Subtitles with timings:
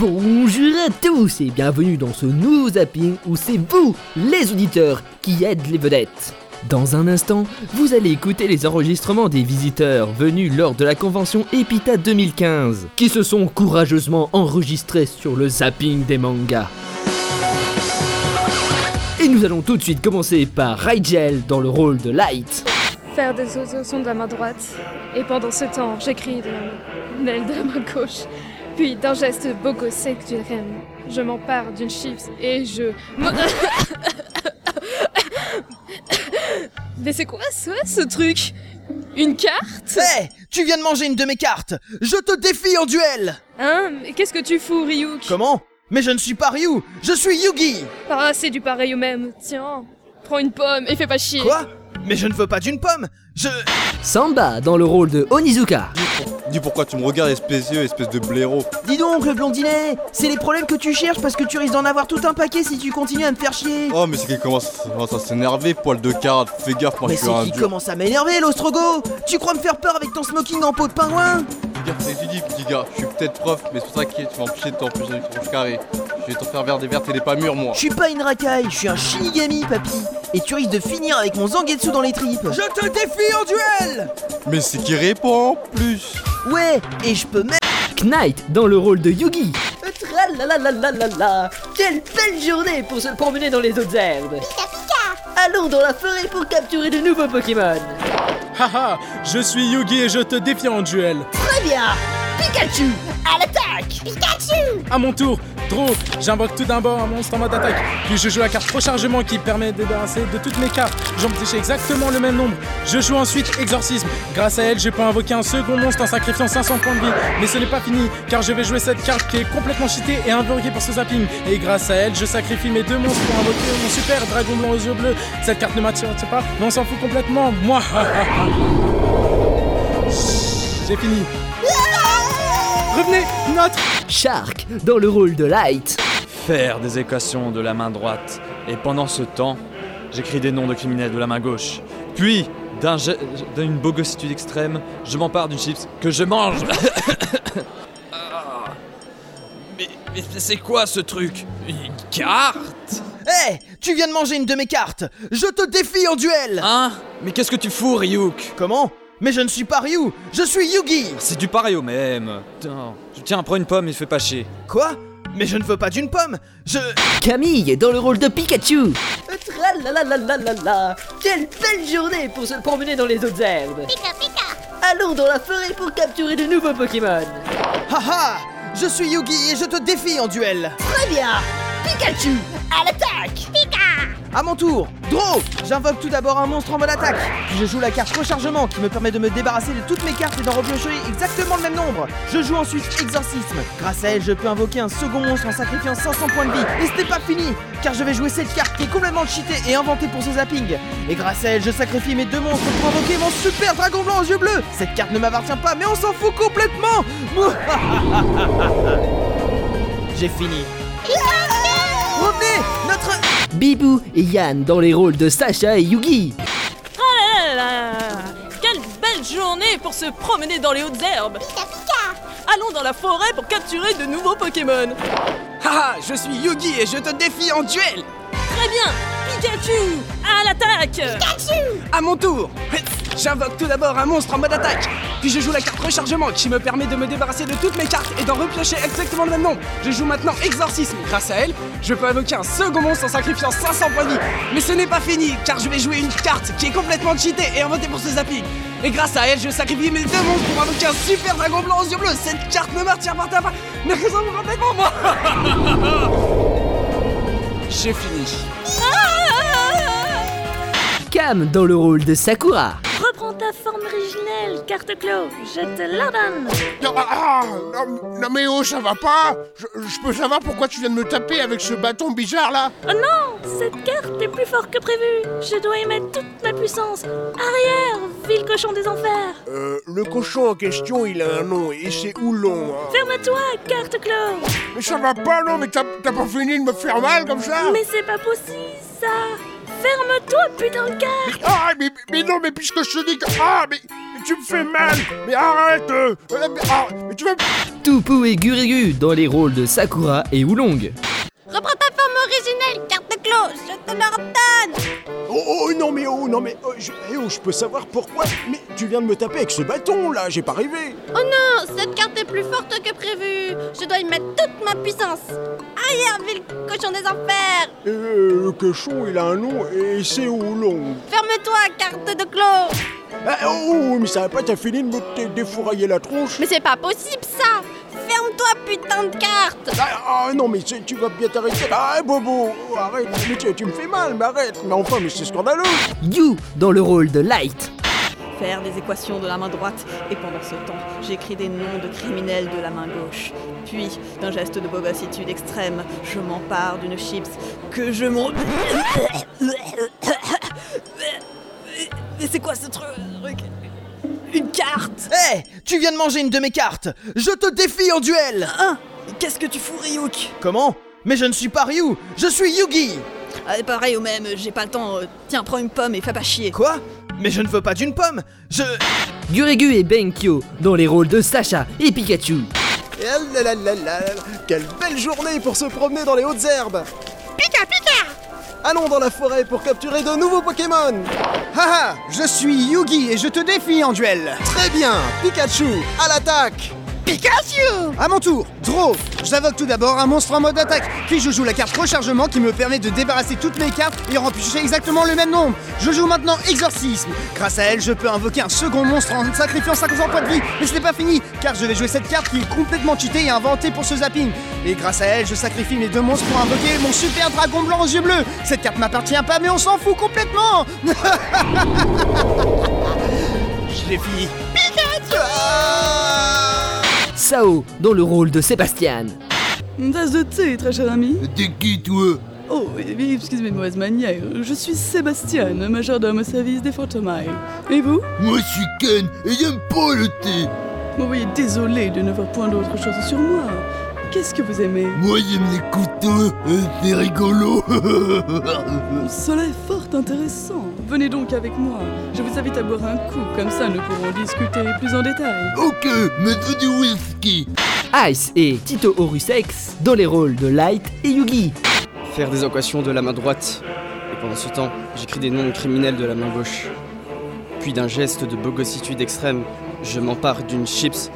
[0.00, 5.42] Bonjour à tous et bienvenue dans ce nouveau zapping où c'est vous, les auditeurs, qui
[5.42, 6.34] aident les vedettes.
[6.68, 7.42] Dans un instant,
[7.74, 13.08] vous allez écouter les enregistrements des visiteurs venus lors de la convention Epita 2015, qui
[13.08, 16.68] se sont courageusement enregistrés sur le zapping des mangas.
[19.20, 22.64] Et nous allons tout de suite commencer par Rigel dans le rôle de Light.
[23.16, 24.64] Faire des sons de la main droite.
[25.16, 28.28] Et pendant ce temps, j'écris de la main gauche.
[28.78, 32.92] Puis d'un geste bogo sec du rem, je m'empare d'une chips et je...
[36.98, 38.54] Mais c'est quoi ça, ce truc?
[39.16, 39.96] Une carte?
[39.96, 41.74] Hé Tu viens de manger une de mes cartes.
[42.00, 43.34] Je te défie en duel.
[43.58, 43.90] Hein?
[44.00, 45.22] Mais qu'est-ce que tu fous, Ryuk?
[45.26, 45.60] Comment?
[45.90, 46.80] Mais je ne suis pas Ryu.
[47.02, 47.84] Je suis Yugi.
[48.08, 49.32] Ah, c'est du pareil au même.
[49.42, 49.86] Tiens,
[50.22, 51.40] prends une pomme et fais pas chier.
[51.40, 51.68] Quoi?
[52.04, 53.08] Mais je ne veux pas d'une pomme.
[53.34, 53.48] Je...
[54.02, 55.88] Samba dans le rôle de Onizuka.
[56.50, 58.64] Dis pourquoi tu me regardes, espèce d'yeux, espèce de blaireau.
[58.86, 61.84] Dis donc, le blondinet C'est les problèmes que tu cherches parce que tu risques d'en
[61.84, 64.38] avoir tout un paquet si tu continues à me faire chier Oh, mais c'est qu'il
[64.38, 64.66] commence,
[65.12, 66.48] à s'énerver, poil de carte.
[66.58, 67.62] Fais gaffe, moi Mais je suis un c'est dur.
[67.62, 69.02] commence à m'énerver, l'ostrogo?
[69.26, 71.44] Tu crois me faire peur avec ton smoking en peau de pingouin
[71.88, 72.14] gaffe, c'est
[72.46, 72.84] petit gars.
[72.92, 75.34] Je suis peut-être prof, mais c'est pour ça que tu vas empêcher de t'empêcher de
[75.34, 75.80] tronche carré.
[76.28, 77.72] Je vais t'en faire vers des vertes et des pas mûres, moi.
[77.72, 80.02] Je suis pas une racaille, je suis un shinigami, papy
[80.34, 82.46] Et tu risques de finir avec mon zangetsu dans les tripes.
[82.52, 84.10] Je te défie en duel!
[84.46, 86.12] Mais c'est qui répond en plus?
[86.50, 87.58] Ouais, et je peux même...
[88.04, 89.52] Knight dans le rôle de Yugi.
[90.02, 94.38] Tralalalala Quelle belle journée pour se promener dans les autres herbes.
[95.34, 97.80] Allons dans la forêt pour capturer de nouveaux Pokémon.
[98.58, 101.16] Haha, je suis Yugi et je te défie en duel.
[101.32, 101.84] Très bien.
[102.38, 102.90] Pikachu.
[103.24, 103.38] À
[104.04, 104.42] l'attaque
[104.90, 107.76] À mon tour, Draw, j'invoque tout d'abord un monstre en mode attaque.
[108.06, 110.96] Puis je joue la carte rechargement qui permet de débarrasser de toutes mes cartes.
[111.18, 112.54] J'en pioche exactement le même nombre.
[112.86, 114.06] Je joue ensuite Exorcisme.
[114.34, 117.12] Grâce à elle, je peux invoquer un second monstre en sacrifiant 500 points de vie.
[117.40, 120.18] Mais ce n'est pas fini, car je vais jouer cette carte qui est complètement cheatée
[120.26, 121.26] et invoquée pour ce zapping.
[121.50, 124.70] Et grâce à elle, je sacrifie mes deux monstres pour invoquer mon super dragon blanc
[124.70, 125.14] aux yeux bleus.
[125.42, 127.52] Cette carte ne m'attire pas, mais on s'en fout complètement.
[127.62, 127.80] Moi,
[130.88, 131.22] j'ai fini.
[132.98, 133.22] Revenez,
[133.54, 133.78] notre
[134.08, 135.96] Shark dans le rôle de Light.
[136.48, 138.40] faire des équations de la main droite.
[138.66, 139.56] Et pendant ce temps,
[140.10, 141.80] j'écris des noms de criminels de la main gauche.
[142.16, 142.46] Puis,
[142.80, 142.96] d'un
[143.54, 146.60] d'une bogossitude extrême, je m'empare d'une chips que je mange.
[148.12, 148.72] Ah.
[149.78, 151.46] mais mais c'est quoi ce truc?
[151.68, 153.02] Une carte?
[153.26, 156.92] Hé Tu viens de manger une de mes cartes Je te défie en duel Hein?
[157.22, 158.54] Mais qu'est-ce que tu fous, Ryuk?
[158.56, 158.90] Comment?
[159.20, 161.06] Mais je ne suis pas Ryu Je suis Yugi.
[161.18, 162.40] C'est du pareil au même.
[162.60, 164.46] Putain, tiens, prends une pomme et fais pas chier.
[164.68, 164.92] Quoi?
[165.34, 166.38] Mais je ne veux pas d'une pomme.
[166.64, 166.78] Je...
[167.20, 168.92] Camille dans le rôle de Pikachu.
[169.46, 173.86] Tralalalala Quelle belle journée pour se promener dans les autres herbes.
[174.82, 177.22] Allons dans la forêt pour capturer de nouveaux Pokémon.
[177.90, 178.38] Haha
[178.74, 180.72] Je suis Yugi et je te défie en duel.
[180.78, 182.36] Très bien Pikachu
[182.70, 183.48] À l'attaque
[184.34, 187.16] À mon tour, Draw J'invoque tout d'abord un monstre en mode attaque,
[187.48, 190.12] puis je joue la carte rechargement qui me permet de me débarrasser de toutes mes
[190.12, 192.06] cartes et d'en repiocher exactement le même nombre.
[192.32, 193.56] Je joue ensuite Exorcisme.
[193.80, 196.64] Grâce à elle, je peux invoquer un second monstre en sacrifiant 500 points de vie.
[196.82, 197.52] Et ce n'est pas fini,
[197.82, 200.76] car je vais jouer cette carte qui est complètement cheatée et inventée pour ce zapping.
[201.08, 204.20] Et grâce à elle, je sacrifie mes deux monstres pour invoquer mon super dragon blanc
[204.20, 204.62] aux yeux bleus.
[204.72, 207.04] Cette carte ne m'appartient pas, mais on s'en fout complètement
[210.18, 210.64] J'ai fini.
[213.58, 216.32] Bibou et Yann dans les rôles de Sacha et Yugi.
[216.96, 217.92] Ah là là
[218.62, 221.38] Quelle belle journée pour se promener dans les hautes herbes.
[222.54, 224.94] Allons dans la forêt pour capturer de nouveaux Pokémon.
[225.64, 228.04] Haha, je suis Yugi et je te défie en duel.
[228.32, 231.00] Très bien Pikachu À l'attaque
[231.92, 232.50] À mon tour
[233.16, 234.88] J'invoque tout d'abord un monstre en mode attaque,
[235.20, 237.86] puis je joue la carte rechargement qui me permet de me débarrasser de toutes mes
[237.86, 239.58] cartes et d'en repiocher exactement le même nombre.
[239.84, 240.96] Je joue maintenant Exorcisme.
[241.08, 244.18] Grâce à elle, je peux invoquer un second monstre en sacrifiant 500 points de vie.
[244.54, 247.50] Mais ce n'est pas fini, car je vais jouer une carte qui est complètement cheatée
[247.56, 248.44] et inventée pour ce zapping.
[248.84, 251.80] Et grâce à elle, je sacrifie mes deux monstres pour invoquer un super dragon blanc
[251.80, 252.14] aux yeux bleus.
[252.22, 253.52] Cette carte ne m'attire pas, pas.
[253.84, 254.92] Mais ça me complètement moi?
[257.68, 258.24] J'ai fini.
[261.18, 262.74] Cam dans le rôle de Sakura.
[263.04, 266.46] Reprends ta forme originelle, carte clos Je te la donne
[266.80, 267.44] Non, ah, ah,
[267.74, 269.36] non, non, mais oh, ça va pas.
[269.56, 272.70] Je, je peux savoir pourquoi tu viens de me taper avec ce bâton bizarre là.
[272.88, 275.24] Oh non Cette carte est plus forte que prévu.
[275.40, 277.02] Je dois y mettre toute ma puissance.
[277.02, 277.98] Arrière,
[278.28, 279.34] vil cochon des enfers.
[279.48, 282.76] Euh, le cochon en question, il a un nom, et c'est Oulon.
[282.76, 282.92] Hein.
[282.92, 284.48] Ferme-toi, carte clos.
[284.76, 287.40] Mais ça va pas, non, mais t'as t'as pas fini de me faire mal comme
[287.40, 287.72] ça.
[287.72, 289.08] Mais c'est pas possible, ça
[289.82, 293.26] Ferme-toi, putain de carte Ah, mais, mais non, mais puisque je te dis que...
[293.40, 294.96] Ah, mais, mais tu me fais mal
[295.26, 297.36] Mais arrête euh, euh, mais, ah, mais tu vas...
[297.82, 300.92] Tupu et Gurigu dans les rôles de Sakura et Oolong.
[301.46, 301.97] Reprends ta
[302.28, 304.92] originelle, carte de cloche, je te l'ordonne.
[305.30, 308.24] Oh, oh, non mais oh non mais oh, je, eh, oh, je peux savoir pourquoi
[308.50, 310.94] Mais tu viens de me taper avec ce bâton là, j'ai pas rêvé.
[311.14, 313.54] Oh non, cette carte est plus forte que prévu.
[313.78, 315.20] Je dois y mettre toute ma puissance.
[315.30, 317.68] Aïe, ville cochon des enfers.
[317.86, 322.86] Euh, le cochon il a un nom et c'est Oolong Ferme-toi, carte de cloche
[323.26, 326.38] Ah, oh, oh, mais ça va pas t'as fini de me dé- défourailler la tronche.
[326.40, 327.60] Mais c'est pas possible ça
[328.66, 329.70] putain de carte.
[329.78, 333.64] Ah, ah, non mais c'est- tu vas bien t'arrêter Ah Bobo, arrête, mais tu, tu
[333.66, 334.60] me fais mal, mais arrête.
[334.64, 335.62] Mais enfin, mais c'est scandaleux.
[336.02, 337.72] You dans le rôle de Light.
[338.38, 341.88] Faire des équations de la main droite, et pendant ce temps, j'écris des noms de
[341.88, 343.32] criminels de la main gauche.
[343.66, 347.28] Puis, d'un geste de bogassitude extrême, je m'empare d'une chips
[347.72, 348.28] que je m'en...
[352.20, 352.86] Mais c'est quoi ce truc?
[354.34, 358.00] Une carte Hé Tu viens de manger une de mes cartes Je te défie en
[358.00, 358.78] duel Hein
[359.18, 362.92] Qu'est-ce que tu fous, Ryuk Comment Mais je ne suis pas Ryu Je suis Yugi
[363.46, 364.98] ah, Pareil au même, j'ai pas le temps.
[364.98, 366.50] euh, Tiens, prends une pomme et fais pas chier.
[366.50, 366.76] Quoi
[367.20, 368.62] Mais je ne veux pas d'une pomme Je...
[369.32, 372.38] Gurigu et Benkyo dans les rôles de Sacha et Pikachu.
[373.00, 373.04] Et
[373.34, 374.00] là là là là,
[374.46, 376.82] Quelle belle journée pour se promener dans les hautes herbes
[377.36, 377.77] Pika, pika
[378.68, 380.92] Allons dans la forêt pour capturer de nouveaux Pokémon
[381.56, 384.36] Haha, je suis Yugi et je te défie en duel.
[384.44, 384.92] Très bien
[385.22, 385.64] Pikachu,
[385.98, 386.74] à l'attaque
[387.06, 387.62] Pikachu
[387.98, 388.94] À mon tour, Draw
[389.24, 392.40] J'invoque tout d'abord un monstre en mode attaque, puis je joue la carte rechargement qui
[392.40, 395.56] me permet de débarrasser toutes mes cartes et remplicher exactement le même nombre.
[395.80, 397.10] Je joue maintenant Exorcisme.
[397.34, 400.40] Grâce à elle, je peux invoquer un second monstre en sacrifiant 50 points de vie.
[400.60, 403.24] Mais ce n'est pas fini, car je vais jouer cette carte qui est complètement cheatée
[403.24, 404.30] et inventée pour ce zapping.
[404.68, 407.80] Et grâce à elle, je sacrifie mes deux monstres pour invoquer mon super dragon blanc
[407.80, 408.22] aux yeux bleus.
[408.44, 410.66] Cette carte m'appartient pas, mais on s'en fout complètement
[413.70, 414.28] Je l'ai fini.
[417.16, 419.06] Sao dans le rôle de Sébastien.
[419.78, 421.16] Une tasse de thé, très cher ami.
[421.34, 422.18] T'es qui, toi?
[422.50, 424.20] Oh, excusez mes mauvaises manières.
[424.42, 427.30] Je suis Sébastien, majordome au service des Fantomailles.
[427.70, 428.02] Et vous?
[428.20, 430.46] Moi, je suis Ken et j'aime pas le thé
[430.98, 433.44] Vous voyez, désolé de ne voir point d'autre chose sur moi.
[434.10, 434.86] Qu'est-ce que vous aimez?
[435.02, 437.62] Moi, j'aime les couteaux, euh, c'est rigolo
[439.08, 440.64] Cela est fort intéressant.
[440.88, 441.80] Venez donc avec moi.
[442.14, 445.52] Je vous invite à boire un coup, comme ça nous pourrons discuter plus en détail.
[445.58, 445.86] Ok,
[446.20, 447.46] mais c'est du whisky
[448.08, 451.52] Ice et Tito Orusex dans les rôles de Light et Yugi.
[452.12, 453.62] Faire des équations de la main droite.
[454.12, 456.66] Et pendant ce temps, j'écris des noms de criminels de la main gauche.
[457.60, 459.42] Puis d'un geste de bogossitude extrême,
[459.82, 461.10] je m'empare d'une chips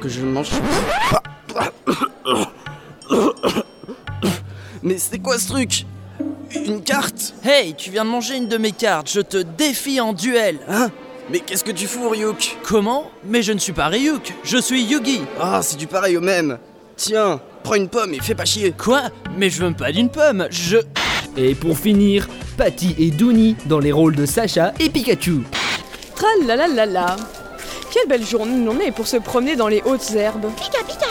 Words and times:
que 0.00 0.08
je 0.08 0.22
mange. 0.22 0.50
Mais 4.82 4.98
c'est 4.98 5.18
quoi 5.18 5.38
ce 5.38 5.48
truc? 5.48 5.84
Une 6.54 6.82
carte? 6.82 7.34
Hey, 7.44 7.74
tu 7.74 7.90
viens 7.90 8.04
de 8.04 8.10
manger 8.10 8.36
une 8.36 8.48
de 8.48 8.56
mes 8.56 8.72
cartes, 8.72 9.10
je 9.10 9.20
te 9.20 9.38
défie 9.38 10.00
en 10.00 10.12
duel 10.12 10.58
Hein? 10.68 10.90
Mais 11.30 11.40
qu'est-ce 11.40 11.62
que 11.62 11.72
tu 11.72 11.86
fous, 11.86 12.08
Ryuk? 12.08 12.56
Comment? 12.62 13.10
Mais 13.26 13.42
je 13.42 13.52
ne 13.52 13.58
suis 13.58 13.74
pas 13.74 13.88
Ryuk, 13.88 14.32
je 14.44 14.56
suis 14.56 14.82
Yugi. 14.82 15.20
Ah, 15.38 15.60
c'est 15.62 15.76
du 15.76 15.86
pareil 15.86 16.16
au 16.16 16.22
même. 16.22 16.58
Tiens, 16.96 17.38
prends 17.62 17.74
une 17.74 17.88
pomme 17.88 18.14
et 18.14 18.20
fais 18.20 18.34
pas 18.34 18.46
chier. 18.46 18.72
Quoi? 18.72 19.02
Mais 19.36 19.50
je 19.50 19.62
veux 19.62 19.74
pas 19.74 19.92
d'une 19.92 20.08
pomme, 20.08 20.48
je... 20.50 20.78
Et 21.36 21.54
pour 21.54 21.76
finir, 21.78 22.26
Patty 22.56 22.94
et 22.98 23.10
Dooney 23.10 23.56
dans 23.66 23.78
les 23.78 23.92
rôles 23.92 24.16
de 24.16 24.24
Sacha 24.24 24.72
et 24.80 24.88
Pikachu. 24.88 25.42
Tralalalala. 26.16 27.16
Quelle 27.92 28.08
belle 28.08 28.24
journée 28.24 28.64
l'on 28.64 28.80
est 28.80 28.90
pour 28.90 29.06
se 29.06 29.18
promener 29.18 29.54
dans 29.54 29.68
les 29.68 29.82
hautes 29.84 30.10
herbes. 30.14 30.46
Pika, 30.56 30.82
pika 30.84 31.07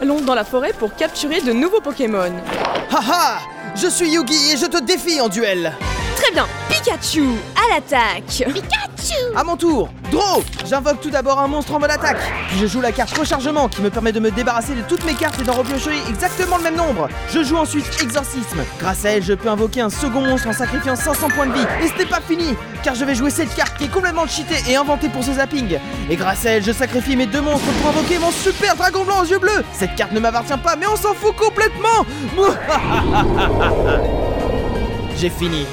Allons 0.00 0.20
dans 0.20 0.34
la 0.34 0.44
forêt 0.44 0.72
pour 0.72 0.94
capturer 0.94 1.40
de 1.40 1.52
nouveaux 1.52 1.80
Pokémon. 1.80 2.32
Haha 2.90 3.40
Je 3.74 3.88
suis 3.88 4.10
Yugi 4.10 4.52
et 4.52 4.56
je 4.56 4.66
te 4.66 4.80
défie 4.82 5.20
en 5.20 5.28
duel 5.28 5.72
Très 6.20 6.32
bien, 6.32 6.46
Pikachu, 6.68 7.22
à 7.54 7.74
l'attaque 7.74 8.24
Pikachu 8.26 9.14
À 9.36 9.44
mon 9.44 9.56
tour, 9.56 9.88
Draw 10.10 10.42
J'invoque 10.66 11.00
tout 11.00 11.10
d'abord 11.10 11.38
un 11.38 11.46
monstre 11.46 11.72
en 11.74 11.78
mode 11.78 11.92
attaque, 11.92 12.18
puis 12.48 12.58
je 12.58 12.66
joue 12.66 12.80
la 12.80 12.90
carte 12.90 13.16
rechargement 13.16 13.68
qui 13.68 13.80
me 13.82 13.88
permet 13.88 14.10
de 14.10 14.18
me 14.18 14.32
débarrasser 14.32 14.74
de 14.74 14.82
toutes 14.82 15.04
mes 15.04 15.14
cartes 15.14 15.40
et 15.40 15.44
d'en 15.44 15.52
repiocher 15.52 15.92
exactement 16.08 16.56
le 16.56 16.64
même 16.64 16.74
nombre. 16.74 17.08
Je 17.32 17.44
joue 17.44 17.56
ensuite 17.56 17.84
Exorcisme. 18.02 18.64
Grâce 18.80 19.04
à 19.04 19.10
elle, 19.10 19.22
je 19.22 19.32
peux 19.32 19.48
invoquer 19.48 19.80
un 19.80 19.90
second 19.90 20.20
monstre 20.20 20.48
en 20.48 20.52
sacrifiant 20.52 20.96
500 20.96 21.28
points 21.28 21.46
de 21.46 21.52
vie. 21.52 21.66
Et 21.84 21.86
ce 21.86 21.96
n'est 21.96 22.06
pas 22.06 22.20
fini, 22.20 22.56
car 22.82 22.96
je 22.96 23.04
vais 23.04 23.14
jouer 23.14 23.30
cette 23.30 23.54
carte 23.54 23.78
qui 23.78 23.84
est 23.84 23.92
complètement 23.92 24.26
cheatée 24.26 24.60
et 24.68 24.74
inventée 24.74 25.08
pour 25.08 25.22
ce 25.22 25.34
zapping. 25.34 25.78
Et 26.10 26.16
grâce 26.16 26.44
à 26.46 26.50
elle, 26.50 26.64
je 26.64 26.72
sacrifie 26.72 27.14
mes 27.14 27.26
deux 27.26 27.42
monstres 27.42 27.70
pour 27.80 27.90
invoquer 27.90 28.18
mon 28.18 28.32
super 28.32 28.74
dragon 28.74 29.04
blanc 29.04 29.20
aux 29.22 29.26
yeux 29.26 29.38
bleus. 29.38 29.62
Cette 29.72 29.94
carte 29.94 30.10
ne 30.10 30.18
m'appartient 30.18 30.58
pas, 30.64 30.74
mais 30.74 30.86
on 30.88 30.96
s'en 30.96 31.14
fout 31.14 31.36
complètement 31.36 32.04
J'ai 35.16 35.30
fini. 35.30 35.64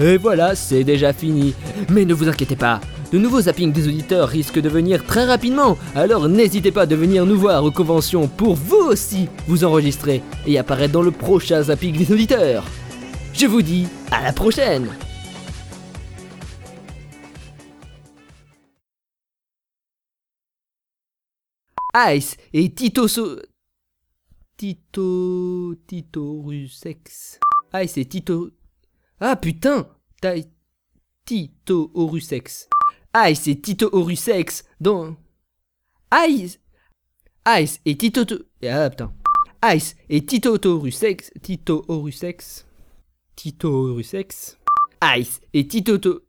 Et 0.00 0.16
voilà, 0.16 0.54
c'est 0.54 0.84
déjà 0.84 1.12
fini. 1.12 1.54
Mais 1.90 2.04
ne 2.04 2.14
vous 2.14 2.28
inquiétez 2.28 2.56
pas, 2.56 2.80
de 3.10 3.18
nouveaux 3.18 3.40
zappings 3.40 3.72
des 3.72 3.88
auditeurs 3.88 4.28
risquent 4.28 4.60
de 4.60 4.68
venir 4.68 5.04
très 5.06 5.24
rapidement, 5.24 5.76
alors 5.94 6.28
n'hésitez 6.28 6.70
pas 6.70 6.86
de 6.86 6.94
venir 6.94 7.26
nous 7.26 7.38
voir 7.38 7.64
aux 7.64 7.70
conventions 7.70 8.28
pour 8.28 8.54
vous 8.54 8.76
aussi 8.76 9.28
vous 9.46 9.64
enregistrer 9.64 10.22
et 10.46 10.58
apparaître 10.58 10.92
dans 10.92 11.02
le 11.02 11.10
prochain 11.10 11.62
zapping 11.62 11.96
des 11.96 12.12
auditeurs. 12.12 12.64
Je 13.32 13.46
vous 13.46 13.62
dis 13.62 13.86
à 14.10 14.22
la 14.22 14.32
prochaine 14.32 14.88
Ice 21.96 22.36
et 22.52 22.70
Tito 22.74 23.08
So... 23.08 23.40
Tito... 24.56 25.74
Tito 25.86 26.42
Rusex. 26.42 27.40
Ice 27.74 27.96
et 27.96 28.04
Tito... 28.04 28.50
Ah 29.20 29.36
putain 29.36 29.88
Tai... 30.20 30.44
Tito 31.24 31.90
Orusex. 31.94 32.68
Ice 33.14 33.48
et 33.48 33.60
Tito 33.60 33.90
Orusex 33.92 34.64
dans... 34.80 35.16
Ice... 36.26 36.58
Ice 37.46 37.80
et 37.84 37.96
Tito... 37.98 38.24
To- 38.24 38.44
Ah 38.62 38.88
putain. 38.88 39.12
Ice 39.74 39.94
et 40.08 40.24
Tito 40.24 40.56
Orusex... 40.64 41.30
Tito 41.42 41.84
Orusex... 41.88 42.66
Tito 43.36 43.68
Orusex... 43.90 44.56
Ice 45.18 45.40
et 45.52 45.68
Tito... 45.68 45.98
To- 45.98 46.22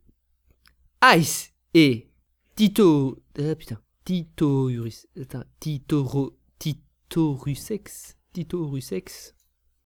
Ice 1.16 1.52
et 1.72 2.10
Tito... 2.56 3.22
Ah 3.38 3.54
putain. 3.54 3.78
Tito. 4.04 4.70
Attends. 5.18 5.44
Tito... 5.60 6.36
Tito 6.58 7.32
Rusex... 7.34 8.16
Tito 8.32 8.66
Rusex... 8.66 9.34